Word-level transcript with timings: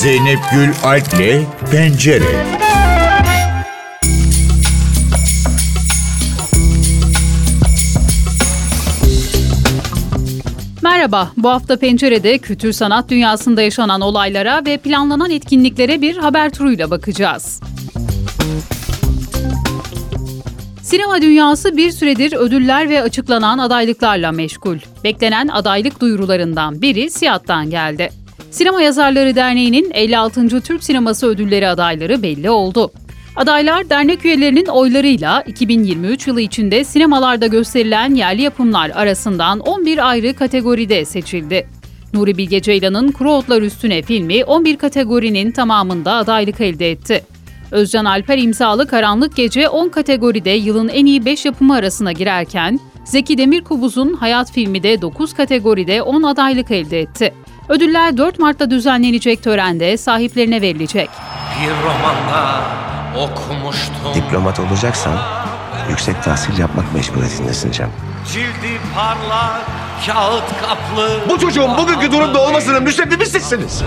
Zeynep 0.00 0.38
Gül 0.52 0.68
Alp'le 0.84 1.46
Pencere. 1.70 2.46
Merhaba, 10.82 11.30
bu 11.36 11.48
hafta 11.48 11.76
Pencere'de 11.76 12.38
kültür 12.38 12.72
sanat 12.72 13.08
dünyasında 13.08 13.62
yaşanan 13.62 14.00
olaylara 14.00 14.62
ve 14.66 14.76
planlanan 14.76 15.30
etkinliklere 15.30 16.00
bir 16.00 16.16
haber 16.16 16.50
turuyla 16.50 16.90
bakacağız. 16.90 17.60
Sinema 20.82 21.22
dünyası 21.22 21.76
bir 21.76 21.90
süredir 21.90 22.32
ödüller 22.32 22.88
ve 22.88 23.02
açıklanan 23.02 23.58
adaylıklarla 23.58 24.32
meşgul. 24.32 24.78
Beklenen 25.04 25.48
adaylık 25.48 26.00
duyurularından 26.00 26.82
biri 26.82 27.10
Siyat'tan 27.10 27.70
geldi. 27.70 28.19
Sinema 28.50 28.82
Yazarları 28.82 29.34
Derneği'nin 29.34 29.90
56. 29.90 30.60
Türk 30.60 30.84
Sineması 30.84 31.26
Ödülleri 31.26 31.68
adayları 31.68 32.22
belli 32.22 32.50
oldu. 32.50 32.92
Adaylar 33.36 33.90
dernek 33.90 34.24
üyelerinin 34.24 34.66
oylarıyla 34.66 35.42
2023 35.42 36.26
yılı 36.26 36.40
içinde 36.40 36.84
sinemalarda 36.84 37.46
gösterilen 37.46 38.14
yerli 38.14 38.42
yapımlar 38.42 38.90
arasından 38.90 39.60
11 39.60 40.08
ayrı 40.10 40.34
kategoride 40.34 41.04
seçildi. 41.04 41.66
Nuri 42.14 42.36
Bilge 42.36 42.62
Ceylan'ın 42.62 43.12
Kuru 43.12 43.32
Otlar 43.32 43.62
Üstüne 43.62 44.02
filmi 44.02 44.44
11 44.44 44.76
kategorinin 44.76 45.50
tamamında 45.50 46.12
adaylık 46.12 46.60
elde 46.60 46.90
etti. 46.90 47.24
Özcan 47.70 48.04
Alper 48.04 48.38
imzalı 48.38 48.86
Karanlık 48.86 49.36
Gece 49.36 49.68
10 49.68 49.88
kategoride 49.88 50.50
yılın 50.50 50.88
en 50.88 51.06
iyi 51.06 51.24
5 51.24 51.44
yapımı 51.44 51.74
arasına 51.74 52.12
girerken, 52.12 52.80
Zeki 53.04 53.38
Demirkubuz'un 53.38 54.14
Hayat 54.14 54.52
filmi 54.52 54.82
de 54.82 55.02
9 55.02 55.34
kategoride 55.34 56.02
10 56.02 56.22
adaylık 56.22 56.70
elde 56.70 57.00
etti. 57.00 57.34
Ödüller 57.70 58.16
4 58.16 58.38
Mart'ta 58.38 58.70
düzenlenecek 58.70 59.42
törende 59.42 59.96
sahiplerine 59.96 60.62
verilecek. 60.62 61.10
Bir 61.60 61.70
romanda 61.84 62.60
okumuştum. 63.16 64.14
Diplomat 64.14 64.60
olacaksan 64.60 65.18
yüksek 65.88 66.22
tahsil 66.22 66.58
yapmak 66.58 66.94
mecburiyetindesin 66.94 67.72
Cem. 67.72 67.90
Cildi 68.32 68.80
parlak, 68.94 69.66
kağıt 70.06 70.60
kaplı. 70.62 71.20
Bu 71.28 71.38
çocuğun 71.38 71.78
bugünkü 71.78 72.12
durumda 72.12 72.40
olmasının 72.40 72.82
müsebbibi 72.82 73.26
sizsiniz. 73.26 73.82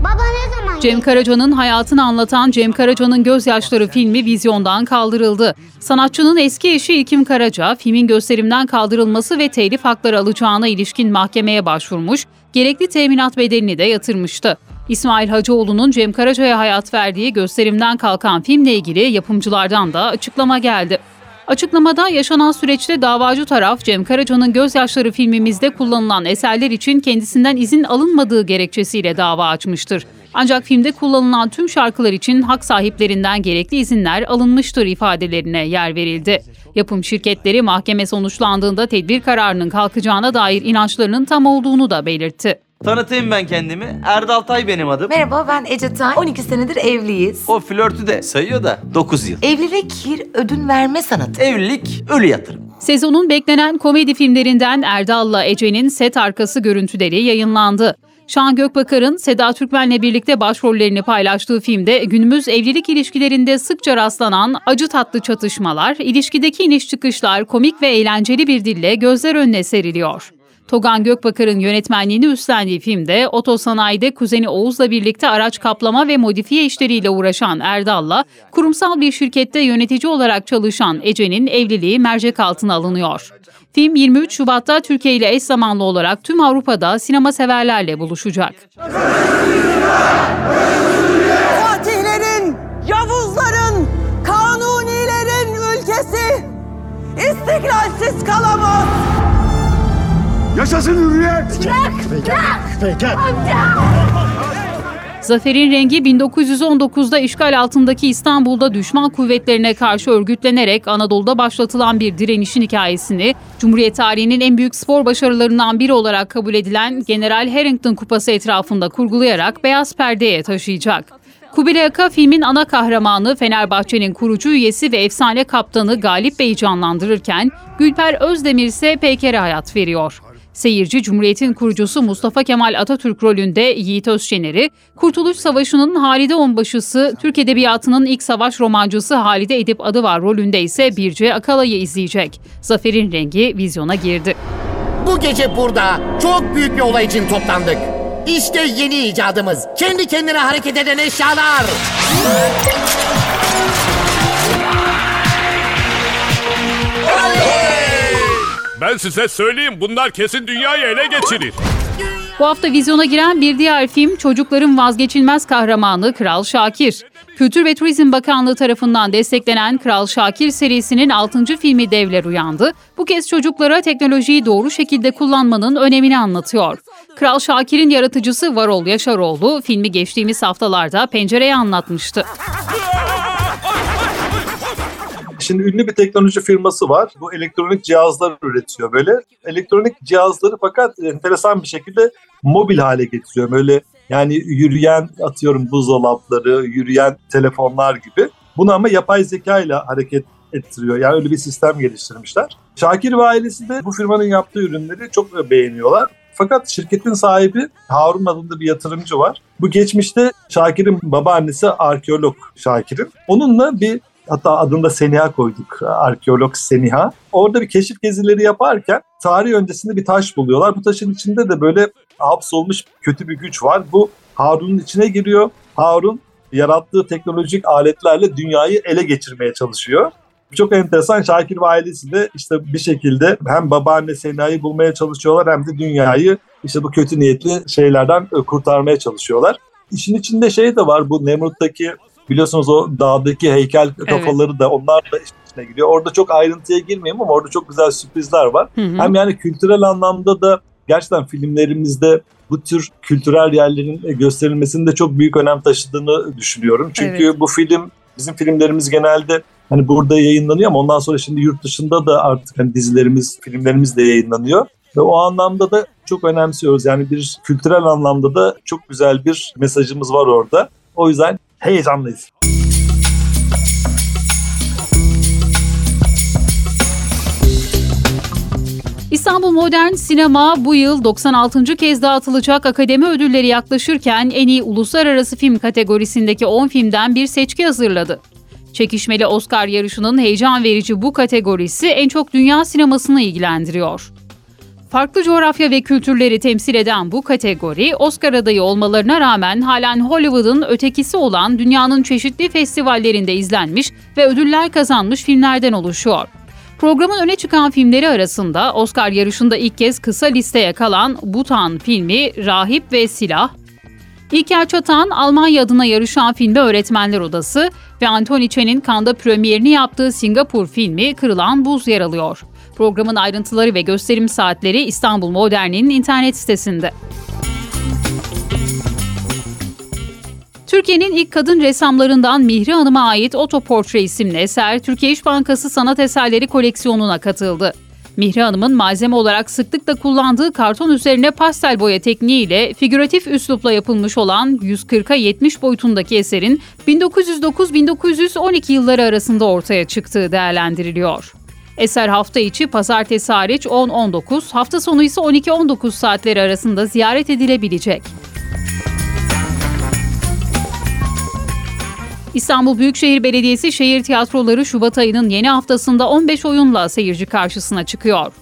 Baba 0.00 0.22
ne 0.22 0.45
zaman 0.45 0.45
Cem 0.80 1.00
Karaca'nın 1.00 1.52
hayatını 1.52 2.04
anlatan 2.04 2.50
Cem 2.50 2.72
Karaca'nın 2.72 3.22
Gözyaşları 3.22 3.88
filmi 3.88 4.24
vizyondan 4.24 4.84
kaldırıldı. 4.84 5.54
Sanatçının 5.80 6.36
eski 6.36 6.72
eşi 6.72 6.94
İlkim 6.94 7.24
Karaca, 7.24 7.74
filmin 7.74 8.06
gösterimden 8.06 8.66
kaldırılması 8.66 9.38
ve 9.38 9.48
telif 9.48 9.84
hakları 9.84 10.18
alacağına 10.18 10.68
ilişkin 10.68 11.12
mahkemeye 11.12 11.66
başvurmuş, 11.66 12.26
gerekli 12.52 12.86
teminat 12.86 13.36
bedelini 13.36 13.78
de 13.78 13.84
yatırmıştı. 13.84 14.58
İsmail 14.88 15.28
Hacıoğlu'nun 15.28 15.90
Cem 15.90 16.12
Karaca'ya 16.12 16.58
hayat 16.58 16.94
verdiği 16.94 17.32
gösterimden 17.32 17.96
kalkan 17.96 18.42
filmle 18.42 18.74
ilgili 18.74 19.00
yapımcılardan 19.00 19.92
da 19.92 20.02
açıklama 20.02 20.58
geldi. 20.58 20.98
Açıklamada 21.46 22.08
yaşanan 22.08 22.52
süreçte 22.52 23.02
davacı 23.02 23.44
taraf 23.44 23.84
Cem 23.84 24.04
Karaca'nın 24.04 24.52
Gözyaşları 24.52 25.12
filmimizde 25.12 25.70
kullanılan 25.70 26.24
eserler 26.24 26.70
için 26.70 27.00
kendisinden 27.00 27.56
izin 27.56 27.84
alınmadığı 27.84 28.46
gerekçesiyle 28.46 29.16
dava 29.16 29.48
açmıştır. 29.48 30.06
Ancak 30.38 30.64
filmde 30.64 30.92
kullanılan 30.92 31.48
tüm 31.48 31.68
şarkılar 31.68 32.12
için 32.12 32.42
hak 32.42 32.64
sahiplerinden 32.64 33.42
gerekli 33.42 33.76
izinler 33.76 34.22
alınmıştır 34.22 34.86
ifadelerine 34.86 35.66
yer 35.66 35.94
verildi. 35.94 36.42
Yapım 36.74 37.04
şirketleri 37.04 37.62
mahkeme 37.62 38.06
sonuçlandığında 38.06 38.86
tedbir 38.86 39.20
kararının 39.20 39.68
kalkacağına 39.68 40.34
dair 40.34 40.62
inançlarının 40.62 41.24
tam 41.24 41.46
olduğunu 41.46 41.90
da 41.90 42.06
belirtti. 42.06 42.60
Tanıtayım 42.84 43.30
ben 43.30 43.46
kendimi. 43.46 44.00
Erdal 44.06 44.40
Tay 44.40 44.68
benim 44.68 44.88
adım. 44.88 45.08
Merhaba 45.08 45.46
ben 45.48 45.64
Ece 45.68 45.94
Tay. 45.94 46.14
12 46.16 46.42
senedir 46.42 46.76
evliyiz. 46.76 47.44
O 47.48 47.60
flörtü 47.60 48.06
de 48.06 48.22
sayıyor 48.22 48.64
da 48.64 48.78
9 48.94 49.28
yıl. 49.28 49.38
Evlilik 49.42 50.06
bir 50.06 50.22
ödün 50.34 50.68
verme 50.68 51.02
sanatı. 51.02 51.42
Evlilik 51.42 52.04
ölü 52.10 52.26
yatırım. 52.26 52.62
Sezonun 52.78 53.28
beklenen 53.28 53.78
komedi 53.78 54.14
filmlerinden 54.14 54.82
Erdal'la 54.82 55.44
Ece'nin 55.44 55.88
set 55.88 56.16
arkası 56.16 56.60
görüntüleri 56.60 57.22
yayınlandı. 57.22 57.96
Şahan 58.26 58.56
Gökbakar'ın 58.56 59.16
Seda 59.16 59.52
Türkmen'le 59.52 60.02
birlikte 60.02 60.40
başrollerini 60.40 61.02
paylaştığı 61.02 61.60
filmde 61.60 62.04
günümüz 62.04 62.48
evlilik 62.48 62.88
ilişkilerinde 62.88 63.58
sıkça 63.58 63.96
rastlanan 63.96 64.54
acı 64.66 64.88
tatlı 64.88 65.20
çatışmalar, 65.20 65.96
ilişkideki 65.96 66.62
iniş 66.62 66.88
çıkışlar 66.88 67.44
komik 67.44 67.82
ve 67.82 67.88
eğlenceli 67.88 68.46
bir 68.46 68.64
dille 68.64 68.94
gözler 68.94 69.34
önüne 69.34 69.64
seriliyor. 69.64 70.35
Togan 70.68 71.04
Gökbakar'ın 71.04 71.58
yönetmenliğini 71.58 72.26
üstlendiği 72.26 72.80
filmde 72.80 73.28
otosanayide 73.28 74.14
kuzeni 74.14 74.48
Oğuz'la 74.48 74.90
birlikte 74.90 75.28
araç 75.28 75.60
kaplama 75.60 76.08
ve 76.08 76.16
modifiye 76.16 76.64
işleriyle 76.64 77.10
uğraşan 77.10 77.60
Erdal'la 77.60 78.24
kurumsal 78.50 79.00
bir 79.00 79.12
şirkette 79.12 79.60
yönetici 79.60 80.12
olarak 80.12 80.46
çalışan 80.46 81.00
Ece'nin 81.02 81.46
evliliği 81.46 81.98
mercek 81.98 82.40
altına 82.40 82.74
alınıyor. 82.74 83.30
Film 83.72 83.94
23 83.94 84.32
Şubat'ta 84.32 84.80
Türkiye 84.80 85.14
ile 85.14 85.34
eş 85.34 85.42
zamanlı 85.42 85.84
olarak 85.84 86.24
tüm 86.24 86.40
Avrupa'da 86.40 86.98
sinema 86.98 87.32
severlerle 87.32 87.98
buluşacak. 87.98 88.54
Fatihlerin, 91.60 92.56
Yavuzların, 92.88 93.88
Kanunilerin 94.24 95.54
ülkesi 95.54 96.44
istiklalsiz 97.16 98.24
kalamaz. 98.24 98.95
Yaşasın 100.66 101.10
hürriyet! 101.10 101.68
Zafer'in 105.20 105.72
rengi 105.72 105.98
1919'da 105.98 107.18
işgal 107.18 107.60
altındaki 107.60 108.08
İstanbul'da 108.08 108.74
düşman 108.74 109.10
kuvvetlerine 109.10 109.74
karşı 109.74 110.10
örgütlenerek 110.10 110.88
Anadolu'da 110.88 111.38
başlatılan 111.38 112.00
bir 112.00 112.18
direnişin 112.18 112.62
hikayesini 112.62 113.34
Cumhuriyet 113.58 113.96
tarihinin 113.96 114.40
en 114.40 114.58
büyük 114.58 114.74
spor 114.74 115.04
başarılarından 115.04 115.78
biri 115.78 115.92
olarak 115.92 116.30
kabul 116.30 116.54
edilen 116.54 117.04
General 117.04 117.50
Harrington 117.50 117.94
Kupası 117.94 118.30
etrafında 118.30 118.88
kurgulayarak 118.88 119.64
beyaz 119.64 119.94
perdeye 119.94 120.42
taşıyacak. 120.42 121.04
Kubilay 121.52 121.84
Aka 121.84 122.10
filmin 122.10 122.42
ana 122.42 122.64
kahramanı 122.64 123.36
Fenerbahçe'nin 123.36 124.12
kurucu 124.12 124.48
üyesi 124.48 124.92
ve 124.92 124.96
efsane 124.96 125.44
kaptanı 125.44 126.00
Galip 126.00 126.38
Bey'i 126.38 126.56
canlandırırken 126.56 127.50
Gülper 127.78 128.14
Özdemir 128.14 128.66
ise 128.66 128.96
Peyker'e 128.96 129.38
hayat 129.38 129.76
veriyor. 129.76 130.20
Seyirci 130.56 131.02
Cumhuriyet'in 131.02 131.52
kurucusu 131.52 132.02
Mustafa 132.02 132.42
Kemal 132.42 132.74
Atatürk 132.80 133.22
rolünde 133.22 133.60
Yiğit 133.60 134.08
Özşener'i, 134.08 134.70
Kurtuluş 134.96 135.36
Savaşı'nın 135.36 135.94
Halide 135.94 136.34
Onbaşısı, 136.34 137.14
Türk 137.20 137.38
Edebiyatı'nın 137.38 138.06
ilk 138.06 138.22
savaş 138.22 138.60
romancısı 138.60 139.14
Halide 139.14 139.58
Edip 139.58 139.80
adı 139.80 140.02
var 140.02 140.22
rolünde 140.22 140.62
ise 140.62 140.96
Birce 140.96 141.34
Akala'yı 141.34 141.80
izleyecek. 141.80 142.40
Zafer'in 142.60 143.12
rengi 143.12 143.54
vizyona 143.56 143.94
girdi. 143.94 144.34
Bu 145.06 145.20
gece 145.20 145.56
burada 145.56 146.00
çok 146.22 146.54
büyük 146.54 146.76
bir 146.76 146.80
olay 146.80 147.04
için 147.04 147.28
toplandık. 147.28 147.78
İşte 148.26 148.66
yeni 148.76 149.08
icadımız. 149.08 149.66
Kendi 149.78 150.06
kendine 150.06 150.38
hareket 150.38 150.76
eden 150.76 150.98
eşyalar. 150.98 151.66
Ben 158.80 158.96
size 158.96 159.28
söyleyeyim 159.28 159.80
bunlar 159.80 160.10
kesin 160.10 160.46
dünyayı 160.46 160.84
ele 160.84 161.06
geçirir. 161.06 161.54
Bu 162.38 162.46
hafta 162.46 162.72
vizyona 162.72 163.04
giren 163.04 163.40
bir 163.40 163.58
diğer 163.58 163.88
film 163.88 164.16
çocukların 164.16 164.78
vazgeçilmez 164.78 165.46
kahramanı 165.46 166.12
Kral 166.12 166.44
Şakir. 166.44 167.04
Kültür 167.36 167.64
ve 167.64 167.74
Turizm 167.74 168.12
Bakanlığı 168.12 168.54
tarafından 168.54 169.12
desteklenen 169.12 169.78
Kral 169.78 170.06
Şakir 170.06 170.50
serisinin 170.50 171.10
6. 171.10 171.44
filmi 171.56 171.90
Devler 171.90 172.24
Uyandı. 172.24 172.72
Bu 172.96 173.04
kez 173.04 173.28
çocuklara 173.28 173.80
teknolojiyi 173.80 174.46
doğru 174.46 174.70
şekilde 174.70 175.10
kullanmanın 175.10 175.76
önemini 175.76 176.18
anlatıyor. 176.18 176.78
Kral 177.16 177.38
Şakir'in 177.38 177.90
yaratıcısı 177.90 178.56
Varol 178.56 178.86
Yaşaroğlu 178.86 179.62
filmi 179.64 179.90
geçtiğimiz 179.90 180.42
haftalarda 180.42 181.06
pencereye 181.06 181.56
anlatmıştı. 181.56 182.24
Şimdi 185.46 185.62
ünlü 185.62 185.86
bir 185.86 185.94
teknoloji 185.94 186.40
firması 186.40 186.88
var. 186.88 187.12
Bu 187.20 187.34
elektronik 187.34 187.84
cihazlar 187.84 188.36
üretiyor 188.42 188.92
böyle. 188.92 189.20
Elektronik 189.44 190.02
cihazları 190.04 190.56
fakat 190.60 190.98
enteresan 190.98 191.62
bir 191.62 191.66
şekilde 191.68 192.10
mobil 192.42 192.78
hale 192.78 193.04
getiriyor. 193.04 193.50
Böyle 193.50 193.80
yani 194.08 194.34
yürüyen 194.34 195.08
atıyorum 195.22 195.70
buzdolapları, 195.70 196.64
yürüyen 196.64 197.16
telefonlar 197.32 197.96
gibi. 197.96 198.28
Bunu 198.56 198.72
ama 198.72 198.88
yapay 198.88 199.24
zeka 199.24 199.60
ile 199.60 199.74
hareket 199.74 200.24
ettiriyor. 200.52 200.98
Yani 200.98 201.14
öyle 201.14 201.30
bir 201.30 201.36
sistem 201.36 201.78
geliştirmişler. 201.78 202.56
Şakir 202.76 203.12
ve 203.12 203.22
ailesi 203.22 203.68
de 203.68 203.80
bu 203.84 203.92
firmanın 203.92 204.24
yaptığı 204.24 204.60
ürünleri 204.60 205.10
çok 205.10 205.50
beğeniyorlar. 205.50 206.10
Fakat 206.34 206.68
şirketin 206.68 207.12
sahibi 207.12 207.68
Harun 207.88 208.26
adında 208.26 208.60
bir 208.60 208.66
yatırımcı 208.66 209.18
var. 209.18 209.42
Bu 209.60 209.70
geçmişte 209.70 210.32
Şakir'in 210.48 210.98
babaannesi 211.02 211.68
arkeolog 211.68 212.36
Şakir'in. 212.56 213.10
Onunla 213.28 213.80
bir 213.80 214.00
Hatta 214.28 214.58
adını 214.58 214.82
da 214.82 214.90
Seniha 214.90 215.32
koyduk. 215.32 215.82
Arkeolog 215.82 216.56
Seniha. 216.56 217.12
Orada 217.32 217.60
bir 217.60 217.68
keşif 217.68 218.02
gezileri 218.02 218.42
yaparken 218.42 219.02
tarih 219.22 219.52
öncesinde 219.52 219.96
bir 219.96 220.04
taş 220.04 220.36
buluyorlar. 220.36 220.76
Bu 220.76 220.82
taşın 220.82 221.12
içinde 221.12 221.48
de 221.48 221.60
böyle 221.60 221.90
hapsolmuş 222.18 222.84
kötü 223.00 223.28
bir 223.28 223.34
güç 223.34 223.62
var. 223.62 223.82
Bu 223.92 224.10
Harun'un 224.34 224.78
içine 224.78 225.06
giriyor. 225.06 225.50
Harun 225.76 226.20
yarattığı 226.52 227.06
teknolojik 227.06 227.68
aletlerle 227.68 228.36
dünyayı 228.36 228.80
ele 228.84 229.02
geçirmeye 229.02 229.52
çalışıyor. 229.52 230.10
Çok 230.54 230.72
enteresan 230.72 231.22
Şakir 231.22 231.56
ve 231.56 231.66
ailesi 231.66 232.12
de 232.12 232.28
işte 232.34 232.72
bir 232.72 232.78
şekilde 232.78 233.36
hem 233.46 233.70
babaanne 233.70 234.14
Sena'yı 234.14 234.62
bulmaya 234.62 234.94
çalışıyorlar 234.94 235.52
hem 235.52 235.66
de 235.66 235.78
dünyayı 235.78 236.38
işte 236.64 236.82
bu 236.82 236.90
kötü 236.90 237.20
niyetli 237.20 237.70
şeylerden 237.70 238.28
e, 238.38 238.42
kurtarmaya 238.42 238.98
çalışıyorlar. 238.98 239.56
İşin 239.90 240.14
içinde 240.14 240.50
şey 240.50 240.76
de 240.76 240.86
var 240.86 241.10
bu 241.10 241.26
Nemrut'taki 241.26 241.92
biliyorsunuz 242.30 242.68
o 242.68 242.88
dağdaki 242.98 243.52
heykel 243.52 243.94
kafaları 243.94 244.58
da 244.58 244.70
onlar 244.70 245.02
da 245.12 245.18
içine 245.18 245.64
giriyor. 245.64 245.88
Orada 245.88 246.12
çok 246.12 246.30
ayrıntıya 246.30 246.78
girmeyeyim 246.78 247.22
ama 247.22 247.32
orada 247.32 247.48
çok 247.48 247.68
güzel 247.68 247.90
sürprizler 247.90 248.46
var. 248.46 248.68
Hı 248.74 248.80
hı. 248.80 248.96
Hem 248.98 249.14
yani 249.14 249.38
kültürel 249.38 249.82
anlamda 249.82 250.40
da 250.40 250.60
gerçekten 250.88 251.24
filmlerimizde 251.24 252.20
bu 252.50 252.60
tür 252.60 252.88
kültürel 253.02 253.52
yerlerin 253.52 254.00
e, 254.04 254.12
gösterilmesinde 254.12 254.94
çok 254.94 255.18
büyük 255.18 255.36
önem 255.36 255.60
taşıdığını 255.60 256.36
düşünüyorum. 256.36 256.90
Çünkü 256.94 257.24
Evet. 257.24 257.40
bu 257.40 257.46
film 257.46 257.90
bizim 258.18 258.34
filmlerimiz 258.34 258.90
genelde 258.90 259.42
hani 259.68 259.88
burada 259.88 260.20
yayınlanıyor 260.20 260.70
ama 260.70 260.78
ondan 260.78 260.98
sonra 260.98 261.18
şimdi 261.18 261.40
yurt 261.40 261.64
dışında 261.64 262.06
da 262.06 262.24
artık 262.24 262.58
hani 262.58 262.74
dizilerimiz, 262.74 263.38
filmlerimiz 263.40 263.96
de 263.96 264.02
yayınlanıyor. 264.02 264.66
Ve 264.96 265.00
o 265.00 265.16
anlamda 265.16 265.70
da 265.70 265.86
çok 266.04 266.24
önemsiyoruz. 266.24 266.84
Yani 266.84 267.10
bir 267.10 267.38
kültürel 267.44 267.82
anlamda 267.82 268.34
da 268.34 268.56
çok 268.64 268.88
güzel 268.88 269.24
bir 269.24 269.54
mesajımız 269.56 270.12
var 270.12 270.26
orada. 270.26 270.68
O 270.94 271.08
yüzden 271.08 271.38
heyecanlıyız. 271.58 272.30
İstanbul 279.10 279.50
Modern 279.50 279.92
Sinema 279.92 280.54
bu 280.58 280.74
yıl 280.74 281.04
96. 281.04 281.76
kez 281.76 282.02
dağıtılacak 282.02 282.66
akademi 282.66 283.06
ödülleri 283.06 283.46
yaklaşırken 283.46 284.30
en 284.34 284.48
iyi 284.48 284.62
uluslararası 284.62 285.36
film 285.36 285.58
kategorisindeki 285.58 286.46
10 286.46 286.68
filmden 286.68 287.14
bir 287.14 287.26
seçki 287.26 287.64
hazırladı. 287.64 288.20
Çekişmeli 288.72 289.26
Oscar 289.26 289.66
yarışının 289.66 290.18
heyecan 290.18 290.64
verici 290.64 291.02
bu 291.02 291.12
kategorisi 291.12 291.86
en 291.86 292.08
çok 292.08 292.32
dünya 292.32 292.64
sinemasını 292.64 293.20
ilgilendiriyor. 293.20 294.12
Farklı 294.90 295.22
coğrafya 295.22 295.70
ve 295.70 295.80
kültürleri 295.80 296.40
temsil 296.40 296.74
eden 296.74 297.12
bu 297.12 297.22
kategori, 297.22 297.96
Oscar 297.96 298.32
adayı 298.32 298.62
olmalarına 298.62 299.20
rağmen 299.20 299.60
halen 299.60 300.00
Hollywood'un 300.00 300.64
ötekisi 300.68 301.16
olan 301.16 301.58
dünyanın 301.58 302.02
çeşitli 302.02 302.48
festivallerinde 302.48 303.34
izlenmiş 303.34 303.92
ve 304.16 304.26
ödüller 304.26 304.70
kazanmış 304.70 305.24
filmlerden 305.24 305.72
oluşuyor. 305.72 306.28
Programın 306.78 307.22
öne 307.22 307.36
çıkan 307.36 307.70
filmleri 307.70 308.08
arasında 308.08 308.72
Oscar 308.72 309.10
yarışında 309.10 309.56
ilk 309.56 309.78
kez 309.78 309.98
kısa 309.98 310.26
listeye 310.26 310.72
kalan 310.72 311.18
Butan 311.22 311.78
filmi 311.78 312.46
Rahip 312.46 312.92
ve 312.92 313.08
Silah, 313.08 313.50
İlker 314.32 314.68
Çatan 314.68 315.10
Almanya 315.10 315.62
adına 315.62 315.84
yarışan 315.84 316.32
filmi 316.32 316.58
Öğretmenler 316.58 317.20
Odası 317.20 317.70
ve 318.02 318.08
Anthony 318.08 318.48
Chen'in 318.48 318.82
Cannes'da 318.86 319.14
premierini 319.14 319.68
yaptığı 319.68 320.12
Singapur 320.12 320.66
filmi 320.66 321.14
Kırılan 321.14 321.64
Buz 321.64 321.88
yer 321.88 322.00
alıyor. 322.00 322.42
Programın 322.76 323.16
ayrıntıları 323.16 323.74
ve 323.74 323.80
gösterim 323.80 324.28
saatleri 324.28 324.82
İstanbul 324.82 325.30
Modern'in 325.30 325.90
internet 325.90 326.36
sitesinde. 326.36 326.90
Türkiye'nin 330.66 331.12
ilk 331.12 331.30
kadın 331.30 331.60
ressamlarından 331.60 332.42
Mihri 332.42 332.72
Hanım'a 332.72 333.08
ait 333.08 333.34
Otoportre 333.34 334.02
isimli 334.02 334.36
eser 334.36 334.78
Türkiye 334.78 335.12
İş 335.12 335.24
Bankası 335.24 335.70
Sanat 335.70 335.98
Eserleri 335.98 336.46
koleksiyonuna 336.46 337.18
katıldı. 337.18 337.72
Mihri 338.16 338.42
Hanım'ın 338.42 338.74
malzeme 338.74 339.16
olarak 339.16 339.50
sıklıkla 339.50 339.94
kullandığı 339.94 340.52
karton 340.52 340.90
üzerine 340.90 341.30
pastel 341.30 341.80
boya 341.80 342.00
tekniğiyle 342.00 342.74
figüratif 342.74 343.26
üslupla 343.26 343.72
yapılmış 343.72 344.18
olan 344.18 344.56
140'a 344.56 345.14
70 345.14 345.62
boyutundaki 345.62 346.16
eserin 346.16 346.60
1909-1912 346.88 348.72
yılları 348.72 349.02
arasında 349.02 349.44
ortaya 349.44 349.84
çıktığı 349.84 350.32
değerlendiriliyor. 350.32 351.32
Eser 351.78 352.08
hafta 352.08 352.40
içi 352.40 352.66
pazartesi 352.66 353.32
hariç 353.32 353.66
10-19, 353.66 354.52
hafta 354.52 354.80
sonu 354.80 355.02
ise 355.02 355.20
12-19 355.20 355.90
saatleri 355.90 356.40
arasında 356.40 356.86
ziyaret 356.86 357.30
edilebilecek. 357.30 358.02
İstanbul 362.34 362.78
Büyükşehir 362.78 363.22
Belediyesi 363.22 363.72
Şehir 363.72 364.02
Tiyatroları 364.02 364.66
Şubat 364.66 364.98
ayının 364.98 365.28
yeni 365.28 365.48
haftasında 365.48 366.08
15 366.08 366.44
oyunla 366.44 366.88
seyirci 366.88 367.26
karşısına 367.26 367.84
çıkıyor. 367.84 368.32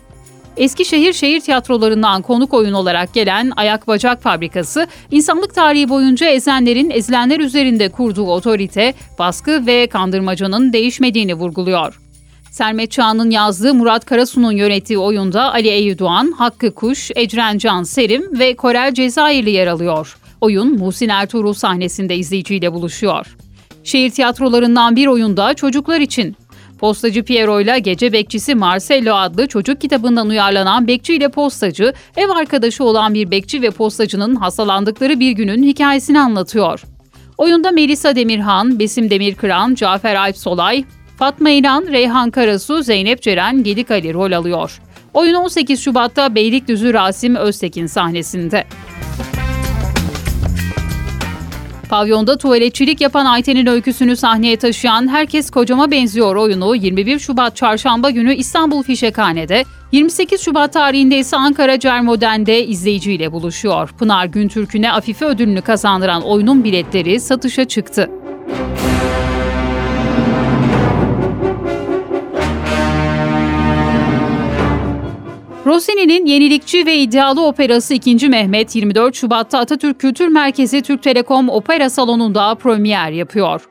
Eskişehir 0.56 1.12
Şehir 1.12 1.40
Tiyatrolarından 1.40 2.22
konuk 2.22 2.54
oyun 2.54 2.72
olarak 2.72 3.14
gelen 3.14 3.52
Ayak 3.56 3.88
Bacak 3.88 4.22
Fabrikası, 4.22 4.86
insanlık 5.10 5.54
tarihi 5.54 5.88
boyunca 5.88 6.26
ezenlerin 6.26 6.90
ezilenler 6.90 7.40
üzerinde 7.40 7.88
kurduğu 7.88 8.26
otorite, 8.26 8.94
baskı 9.18 9.66
ve 9.66 9.86
kandırmacanın 9.86 10.72
değişmediğini 10.72 11.34
vurguluyor. 11.34 12.03
Sermet 12.54 12.90
Çağan'ın 12.90 13.30
yazdığı 13.30 13.74
Murat 13.74 14.04
Karasu'nun 14.04 14.52
yönettiği 14.52 14.98
oyunda 14.98 15.52
Ali 15.52 15.68
Eyüdoğan, 15.68 16.32
Hakkı 16.32 16.74
Kuş, 16.74 17.10
Ecren 17.16 17.58
Can 17.58 17.82
Serim 17.82 18.38
ve 18.38 18.56
Korel 18.56 18.94
Cezayirli 18.94 19.50
yer 19.50 19.66
alıyor. 19.66 20.16
Oyun 20.40 20.78
Muhsin 20.78 21.08
Ertuğrul 21.08 21.52
sahnesinde 21.52 22.16
izleyiciyle 22.16 22.72
buluşuyor. 22.72 23.36
Şehir 23.84 24.10
tiyatrolarından 24.10 24.96
bir 24.96 25.06
oyunda 25.06 25.54
çocuklar 25.54 26.00
için. 26.00 26.36
Postacı 26.78 27.24
Piero 27.24 27.60
ile 27.60 27.78
Gece 27.78 28.12
Bekçisi 28.12 28.54
Marcello 28.54 29.14
adlı 29.14 29.46
çocuk 29.46 29.80
kitabından 29.80 30.28
uyarlanan 30.28 30.86
Bekçi 30.88 31.14
ile 31.14 31.28
Postacı, 31.28 31.92
ev 32.16 32.28
arkadaşı 32.28 32.84
olan 32.84 33.14
bir 33.14 33.30
bekçi 33.30 33.62
ve 33.62 33.70
postacının 33.70 34.34
hastalandıkları 34.34 35.20
bir 35.20 35.30
günün 35.30 35.62
hikayesini 35.62 36.20
anlatıyor. 36.20 36.82
Oyunda 37.38 37.70
Melisa 37.70 38.16
Demirhan, 38.16 38.78
Besim 38.78 39.10
Demirkıran, 39.10 39.74
Cafer 39.74 40.14
Alp 40.14 40.36
Solay, 40.36 40.84
Fatma 41.18 41.50
İnan, 41.50 41.86
Reyhan 41.86 42.30
Karasu, 42.30 42.82
Zeynep 42.82 43.22
Ceren, 43.22 43.62
Gedik 43.62 43.90
Ali 43.90 44.14
rol 44.14 44.32
alıyor. 44.32 44.80
Oyun 45.14 45.34
18 45.34 45.80
Şubat'ta 45.80 46.34
Beylikdüzü 46.34 46.94
Rasim 46.94 47.34
Öztekin 47.34 47.86
sahnesinde. 47.86 48.64
Pavyonda 51.88 52.38
tuvaletçilik 52.38 53.00
yapan 53.00 53.26
Ayten'in 53.26 53.66
öyküsünü 53.66 54.16
sahneye 54.16 54.56
taşıyan 54.56 55.08
Herkes 55.08 55.50
Kocama 55.50 55.90
Benziyor 55.90 56.36
oyunu 56.36 56.76
21 56.76 57.18
Şubat 57.18 57.56
Çarşamba 57.56 58.10
günü 58.10 58.34
İstanbul 58.34 58.82
Fişekhane'de, 58.82 59.64
28 59.92 60.40
Şubat 60.40 60.72
tarihinde 60.72 61.18
ise 61.18 61.36
Ankara 61.36 61.78
Cermoden'de 61.78 62.66
izleyiciyle 62.66 63.32
buluşuyor. 63.32 63.90
Pınar 63.98 64.26
Güntürk'üne 64.26 64.92
Afife 64.92 65.24
ödülünü 65.24 65.60
kazandıran 65.62 66.22
oyunun 66.22 66.64
biletleri 66.64 67.20
satışa 67.20 67.64
çıktı. 67.64 68.10
Rossini'nin 75.74 76.26
yenilikçi 76.26 76.86
ve 76.86 76.96
iddialı 76.96 77.46
operası 77.46 77.94
2. 77.94 78.28
Mehmet 78.28 78.76
24 78.76 79.14
Şubat'ta 79.14 79.58
Atatürk 79.58 80.00
Kültür 80.00 80.28
Merkezi 80.28 80.82
Türk 80.82 81.02
Telekom 81.02 81.48
Opera 81.48 81.90
Salonu'nda 81.90 82.54
premier 82.54 83.12
yapıyor. 83.12 83.68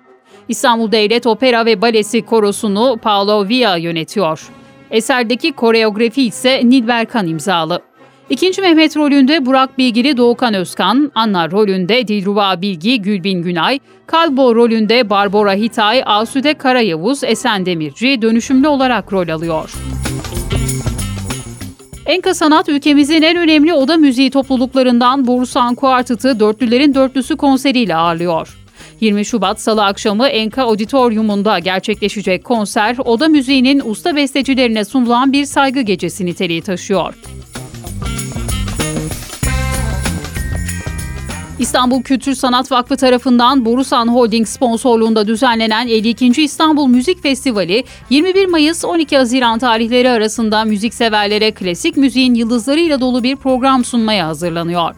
İstanbul 0.47 0.91
Devlet 0.91 1.27
Opera 1.27 1.65
ve 1.65 1.81
Balesi 1.81 2.21
Korosu'nu 2.21 2.97
Paolo 2.97 3.47
Via 3.47 3.77
yönetiyor. 3.77 4.49
Eserdeki 4.91 5.51
koreografi 5.51 6.23
ise 6.23 6.61
Nilber 6.63 7.05
Kan 7.05 7.27
imzalı. 7.27 7.81
İkinci 8.29 8.61
Mehmet 8.61 8.97
rolünde 8.97 9.45
Burak 9.45 9.77
Bilgili 9.77 10.17
Doğukan 10.17 10.53
Özkan, 10.53 11.11
Anna 11.15 11.51
rolünde 11.51 12.07
Dilruba 12.07 12.61
Bilgi 12.61 13.01
Gülbin 13.01 13.41
Günay, 13.41 13.79
Kalbo 14.07 14.55
rolünde 14.55 15.09
Barbara 15.09 15.53
Hitay, 15.53 16.03
Asude 16.05 16.53
Karayavuz, 16.53 17.23
Esen 17.23 17.65
Demirci 17.65 18.21
dönüşümlü 18.21 18.67
olarak 18.67 19.13
rol 19.13 19.29
alıyor. 19.29 19.73
Enka 22.05 22.33
Sanat 22.33 22.69
ülkemizin 22.69 23.21
en 23.21 23.37
önemli 23.37 23.73
oda 23.73 23.97
müziği 23.97 24.31
topluluklarından 24.31 25.27
Borusan 25.27 25.75
Kuartıt'ı 25.75 26.39
Dörtlülerin 26.39 26.93
Dörtlüsü 26.93 27.37
konseriyle 27.37 27.95
ağırlıyor. 27.95 28.57
20 29.01 29.25
Şubat 29.25 29.61
Salı 29.61 29.85
akşamı 29.85 30.27
Enka 30.27 30.63
Auditorium'unda 30.63 31.59
gerçekleşecek 31.59 32.43
konser, 32.43 32.95
oda 33.05 33.27
müziğinin 33.27 33.81
usta 33.85 34.15
bestecilerine 34.15 34.85
sunulan 34.85 35.33
bir 35.33 35.45
saygı 35.45 35.81
gecesi 35.81 36.25
niteliği 36.25 36.61
taşıyor. 36.61 37.15
İstanbul 41.59 42.01
Kültür 42.03 42.35
Sanat 42.35 42.71
Vakfı 42.71 42.97
tarafından 42.97 43.65
Borusan 43.65 44.07
Holding 44.07 44.47
sponsorluğunda 44.47 45.27
düzenlenen 45.27 45.87
52. 45.87 46.43
İstanbul 46.43 46.87
Müzik 46.87 47.23
Festivali 47.23 47.83
21 48.09 48.45
Mayıs 48.45 48.85
12 48.85 49.17
Haziran 49.17 49.59
tarihleri 49.59 50.09
arasında 50.09 50.65
müzikseverlere 50.65 51.51
klasik 51.51 51.97
müziğin 51.97 52.33
yıldızlarıyla 52.33 53.01
dolu 53.01 53.23
bir 53.23 53.35
program 53.35 53.85
sunmaya 53.85 54.27
hazırlanıyor. 54.27 54.95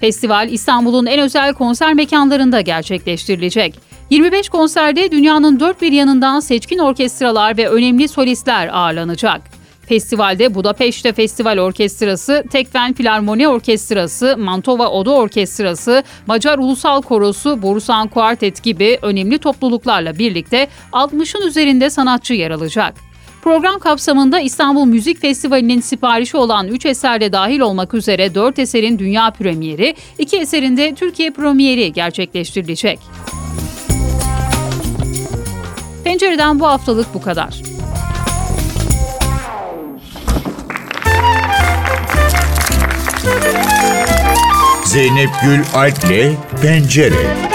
Festival 0.00 0.48
İstanbul'un 0.52 1.06
en 1.06 1.20
özel 1.20 1.54
konser 1.54 1.94
mekanlarında 1.94 2.60
gerçekleştirilecek. 2.60 3.74
25 4.10 4.48
konserde 4.48 5.10
dünyanın 5.10 5.60
dört 5.60 5.82
bir 5.82 5.92
yanından 5.92 6.40
seçkin 6.40 6.78
orkestralar 6.78 7.56
ve 7.56 7.68
önemli 7.68 8.08
solistler 8.08 8.70
ağırlanacak. 8.72 9.61
Festivalde 9.86 10.54
Budapeşte 10.54 11.12
Festival 11.12 11.58
Orkestrası, 11.58 12.44
Tekfen 12.50 12.92
Filarmoni 12.92 13.48
Orkestrası, 13.48 14.36
Mantova 14.38 14.88
Oda 14.88 15.10
Orkestrası, 15.10 16.02
Macar 16.26 16.58
Ulusal 16.58 17.02
Korosu, 17.02 17.62
Borusan 17.62 18.08
Kuartet 18.08 18.62
gibi 18.62 18.98
önemli 19.02 19.38
topluluklarla 19.38 20.18
birlikte 20.18 20.68
60'ın 20.92 21.46
üzerinde 21.46 21.90
sanatçı 21.90 22.34
yer 22.34 22.50
alacak. 22.50 22.94
Program 23.42 23.78
kapsamında 23.78 24.40
İstanbul 24.40 24.84
Müzik 24.84 25.20
Festivali'nin 25.20 25.80
siparişi 25.80 26.36
olan 26.36 26.68
3 26.68 26.86
eserle 26.86 27.32
dahil 27.32 27.60
olmak 27.60 27.94
üzere 27.94 28.34
4 28.34 28.58
eserin 28.58 28.98
dünya 28.98 29.30
premieri, 29.30 29.94
2 30.18 30.36
eserin 30.36 30.76
de 30.76 30.94
Türkiye 30.94 31.30
premieri 31.30 31.92
gerçekleştirilecek. 31.92 32.98
Pencereden 36.04 36.60
bu 36.60 36.66
haftalık 36.66 37.14
bu 37.14 37.22
kadar. 37.22 37.71
Zeynep 44.84 45.30
Gül 45.42 45.62
Alp'le 45.72 46.36
Pencere. 46.60 47.51